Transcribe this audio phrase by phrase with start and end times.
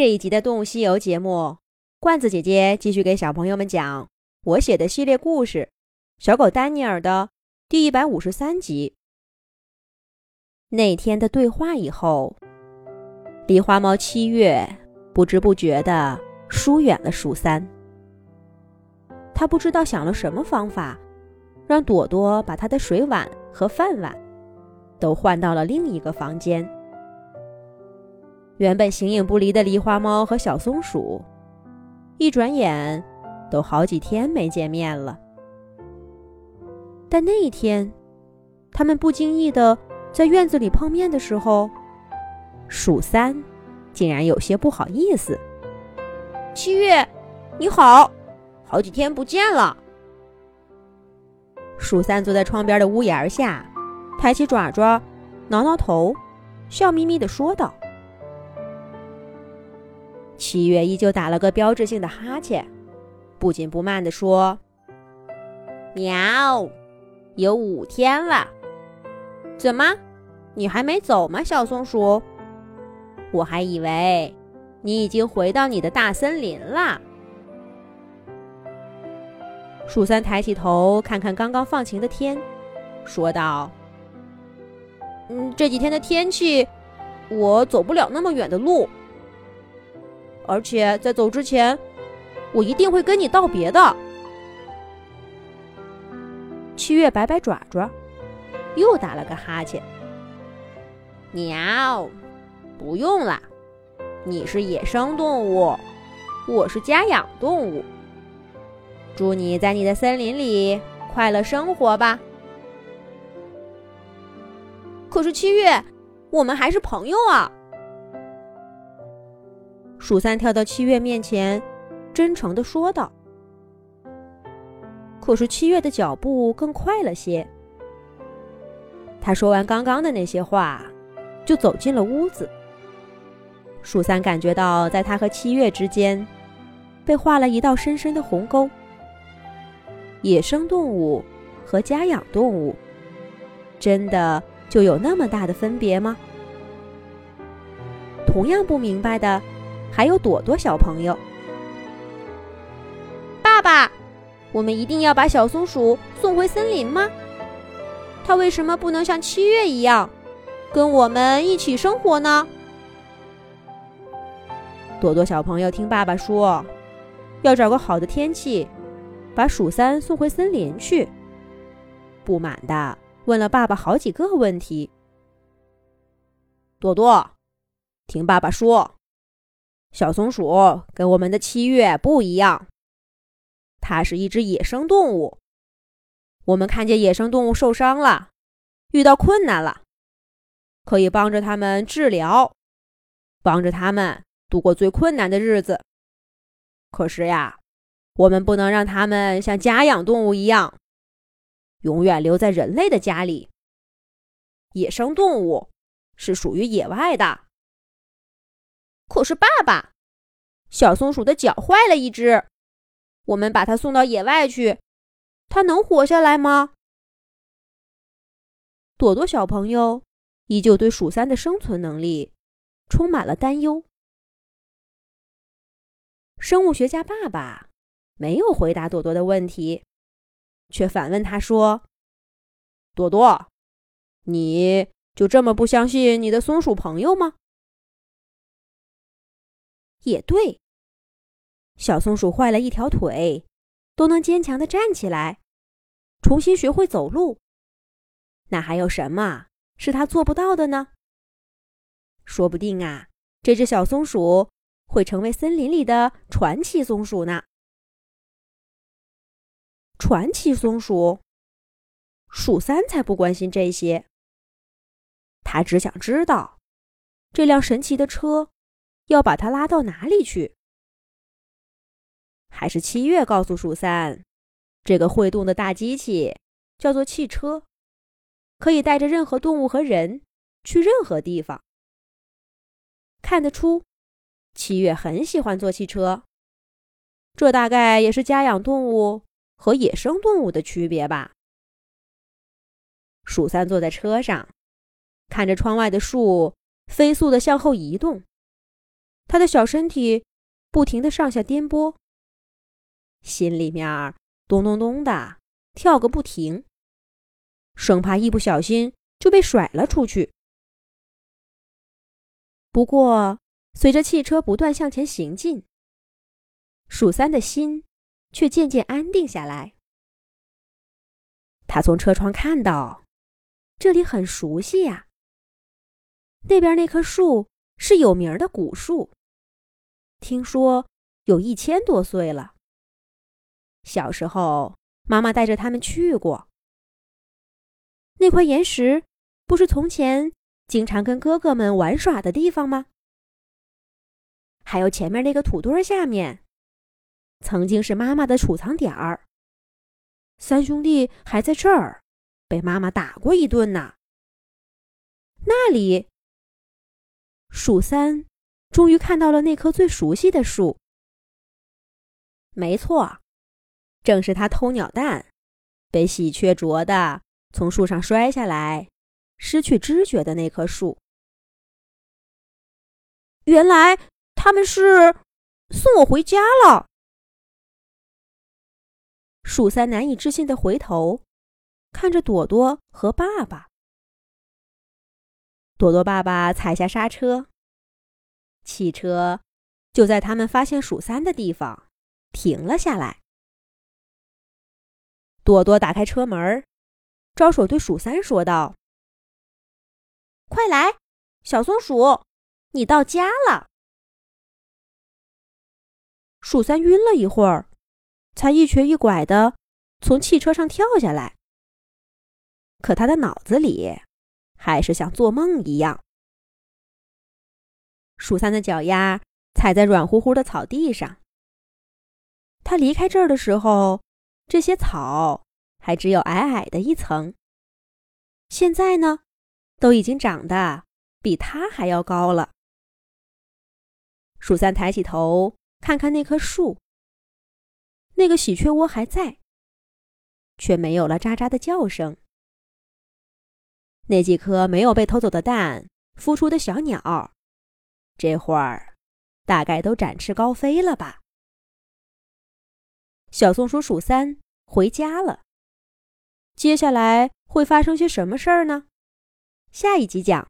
[0.00, 1.58] 这一集的《动物西游》节目，
[2.00, 4.08] 罐子姐姐继续给小朋友们讲
[4.44, 5.68] 我写的系列故事
[6.24, 7.28] 《小狗丹尼尔》的
[7.68, 8.94] 第一百五十三集。
[10.70, 12.34] 那天的对话以后，
[13.46, 14.66] 狸花猫七月
[15.12, 17.62] 不知不觉地疏远了鼠三。
[19.34, 20.98] 他不知道想了什么方法，
[21.66, 24.18] 让朵朵把他的水碗和饭碗
[24.98, 26.66] 都换到了另一个房间。
[28.60, 31.18] 原本形影不离的狸花猫和小松鼠，
[32.18, 33.02] 一转眼
[33.50, 35.18] 都好几天没见面了。
[37.08, 37.90] 但那一天，
[38.70, 39.78] 他们不经意的
[40.12, 41.70] 在院子里碰面的时候，
[42.68, 43.34] 鼠三
[43.94, 45.40] 竟然有些不好意思
[46.52, 47.08] ：“七月，
[47.56, 48.10] 你好，
[48.66, 49.74] 好几天不见了。”
[51.80, 53.64] 鼠三坐在窗边的屋檐下，
[54.18, 55.00] 抬起爪爪，
[55.48, 56.14] 挠挠头，
[56.68, 57.72] 笑眯眯的说道。
[60.50, 62.66] 七月依旧打了个标志性的哈欠，
[63.38, 64.58] 不紧不慢地说
[65.94, 66.68] ：“喵，
[67.36, 68.48] 有五天了。
[69.56, 69.94] 怎么，
[70.54, 72.20] 你还没走吗，小松鼠？
[73.30, 74.34] 我还以为
[74.82, 77.00] 你已经回到你的大森林了。”
[79.86, 82.36] 鼠三抬起头看看刚刚放晴的天，
[83.04, 83.70] 说道
[85.30, 86.66] ：“嗯，这几天的天气，
[87.28, 88.88] 我走不了那么远的路。”
[90.50, 91.78] 而且在走之前，
[92.50, 93.96] 我一定会跟你道别的。
[96.74, 97.88] 七月摆摆爪爪，
[98.74, 99.80] 又打了个哈欠。
[101.30, 102.10] 喵，
[102.76, 103.40] 不用了，
[104.24, 105.78] 你是野生动物，
[106.48, 107.84] 我是家养动物。
[109.14, 110.80] 祝你在你的森林里
[111.14, 112.18] 快乐生活吧。
[115.08, 115.84] 可是七月，
[116.30, 117.52] 我们还是朋友啊。
[120.10, 121.62] 鼠三跳到七月面前，
[122.12, 123.12] 真诚地说道。
[125.20, 127.46] 可是七月的脚步更快了些。
[129.20, 130.82] 他说完刚刚的那些话，
[131.44, 132.50] 就走进了屋子。
[133.82, 136.26] 鼠三感觉到，在他和七月之间，
[137.04, 138.68] 被画了一道深深的鸿沟。
[140.22, 141.24] 野生动物
[141.64, 142.74] 和家养动物，
[143.78, 146.16] 真的就有那么大的分别吗？
[148.26, 149.40] 同样不明白的。
[149.92, 151.16] 还有朵朵小朋友，
[153.42, 153.90] 爸爸，
[154.52, 157.08] 我们一定要把小松鼠送回森林吗？
[158.24, 160.08] 它为什么不能像七月一样，
[160.72, 162.46] 跟我们一起生活呢？
[165.00, 166.64] 朵朵小朋友听爸爸说，
[167.42, 168.68] 要找个好的天气，
[169.34, 171.08] 把鼠三送回森林去，
[172.24, 174.88] 不满的问了爸爸好几个问题。
[176.78, 177.30] 朵朵，
[178.06, 178.99] 听爸爸说。
[179.92, 182.68] 小松鼠跟我们的七月不一样，
[183.80, 185.38] 它是一只野生动物。
[186.44, 188.30] 我们看见野生动物受伤了，
[188.92, 189.82] 遇到困难了，
[190.84, 192.52] 可以帮着他们治疗，
[193.42, 195.82] 帮着他们度过最困难的日子。
[196.90, 197.58] 可是呀，
[198.14, 200.76] 我们不能让他们像家养动物一样，
[201.82, 203.50] 永远留在人类的家里。
[204.72, 205.68] 野生动物
[206.16, 207.40] 是属于野外的。
[209.10, 209.90] 可是，爸爸，
[210.70, 212.46] 小松鼠的脚坏了一只，
[213.26, 214.78] 我们把它送到野外去，
[215.48, 216.74] 它能活下来吗？
[218.96, 220.04] 朵朵小朋友
[220.46, 222.32] 依旧对鼠三的生存能力
[222.88, 223.84] 充满了担忧。
[226.38, 227.68] 生物学家爸爸
[228.14, 229.82] 没有回答朵朵的问题，
[230.68, 231.82] 却反问他说
[232.94, 233.48] ：“朵朵，
[234.22, 237.34] 你就这么不相信你的松鼠朋友吗？”
[240.02, 240.60] 也对，
[241.76, 243.44] 小松鼠坏了一条腿，
[243.94, 245.40] 都能坚强的站起来，
[246.22, 247.38] 重新学会走路。
[248.48, 249.46] 那还有什么
[249.76, 250.88] 是它做不到的呢？
[252.24, 253.08] 说不定啊，
[253.42, 254.50] 这只小松鼠
[254.86, 257.44] 会成为森林里的传奇松鼠呢。
[259.98, 261.20] 传奇松鼠，
[262.30, 264.06] 鼠三才不关心这些，
[265.44, 266.58] 他只想知道
[267.32, 268.50] 这辆神奇的车。
[269.10, 270.54] 要把它拉到哪里去？
[272.48, 274.22] 还是七月告诉鼠三，
[274.84, 276.36] 这个会动的大机器
[276.78, 277.64] 叫做汽车，
[278.58, 280.22] 可以带着任何动物和人
[280.62, 281.60] 去任何地方。
[283.20, 283.82] 看得出，
[284.54, 286.22] 七月很喜欢坐汽车。
[287.34, 289.24] 这大概也是家养动物
[289.56, 291.32] 和野生动物的区别吧。
[293.24, 294.48] 鼠三坐在车上，
[295.28, 296.54] 看着窗外的树
[296.86, 298.22] 飞速的向后移动。
[299.30, 300.24] 他的小身体
[300.72, 301.94] 不停的上下颠簸，
[303.22, 304.12] 心里面
[304.48, 305.38] 咚咚咚的
[305.72, 306.64] 跳个不停，
[307.76, 310.32] 生怕一不小心就被甩了出去。
[312.72, 313.38] 不过，
[313.74, 315.64] 随着汽车不断向前行进，
[316.88, 317.84] 鼠三的心
[318.32, 319.74] 却渐渐安定下来。
[321.68, 323.04] 他从车窗看到，
[323.78, 325.06] 这里很熟悉呀。
[326.48, 329.12] 那边那棵树是有名的古树，
[330.20, 330.86] 听说
[331.24, 332.54] 有一千多岁了。
[333.82, 334.76] 小时候，
[335.08, 336.48] 妈妈带着他们去过。
[338.18, 339.02] 那块岩石
[339.46, 340.32] 不是从前
[340.66, 342.86] 经常跟哥哥们玩耍的地方吗？
[344.62, 346.44] 还有前面那个土堆下面，
[347.40, 349.24] 曾经是妈妈的储藏点儿。
[350.38, 352.02] 三兄弟还在这儿
[352.46, 353.94] 被妈妈打过一顿呢。
[355.46, 356.08] 那里。
[357.52, 358.26] 数三
[358.70, 360.78] 终于看到了那棵最熟悉的树。
[362.52, 363.20] 没错，
[364.02, 365.26] 正是他偷鸟蛋，
[365.90, 367.22] 被喜鹊啄的，
[367.52, 368.88] 从树上摔下来，
[369.38, 370.98] 失去知觉的那棵树。
[373.44, 373.98] 原来
[374.34, 375.14] 他们是
[375.70, 376.86] 送我回家了。
[379.42, 381.22] 鼠三难以置信的回头，
[381.90, 383.68] 看着朵朵和爸爸。
[385.76, 387.48] 朵朵爸爸踩下刹车，
[388.62, 389.40] 汽车
[389.92, 391.88] 就在他们发现鼠三的地方
[392.32, 393.20] 停了下来。
[395.42, 396.64] 朵朵打开车门，
[397.34, 398.74] 招手对鼠三说道
[400.48, 400.96] ：“快来，
[401.42, 402.22] 小松鼠，
[402.72, 403.68] 你到家了。”
[406.40, 407.68] 鼠三晕了一会儿，
[408.34, 409.56] 才一瘸一拐的
[410.00, 411.36] 从汽车上跳下来。
[412.80, 414.00] 可他的脑子里……
[414.62, 416.04] 还是像做梦一样。
[418.20, 419.20] 鼠三的脚丫
[419.54, 421.16] 踩在软乎乎的草地上。
[422.62, 424.02] 他离开这儿的时候，
[424.46, 425.42] 这些草
[425.78, 427.34] 还只有矮矮的一层。
[428.50, 429.20] 现在呢，
[429.78, 430.84] 都已经长得
[431.22, 432.50] 比他还要高了。
[434.38, 436.76] 鼠三抬起头，看看那棵树。
[438.16, 439.38] 那个喜鹊窝还在，
[440.58, 442.18] 却没有了喳喳的叫声。
[444.08, 447.32] 那几颗没有被偷走的蛋孵出的小鸟，
[448.20, 448.92] 这会儿
[449.46, 451.20] 大概都展翅高飞了吧？
[453.30, 454.36] 小松鼠鼠三
[454.66, 455.40] 回家了。
[456.54, 458.88] 接下来会发生些什么事儿呢？
[459.72, 460.49] 下一集讲。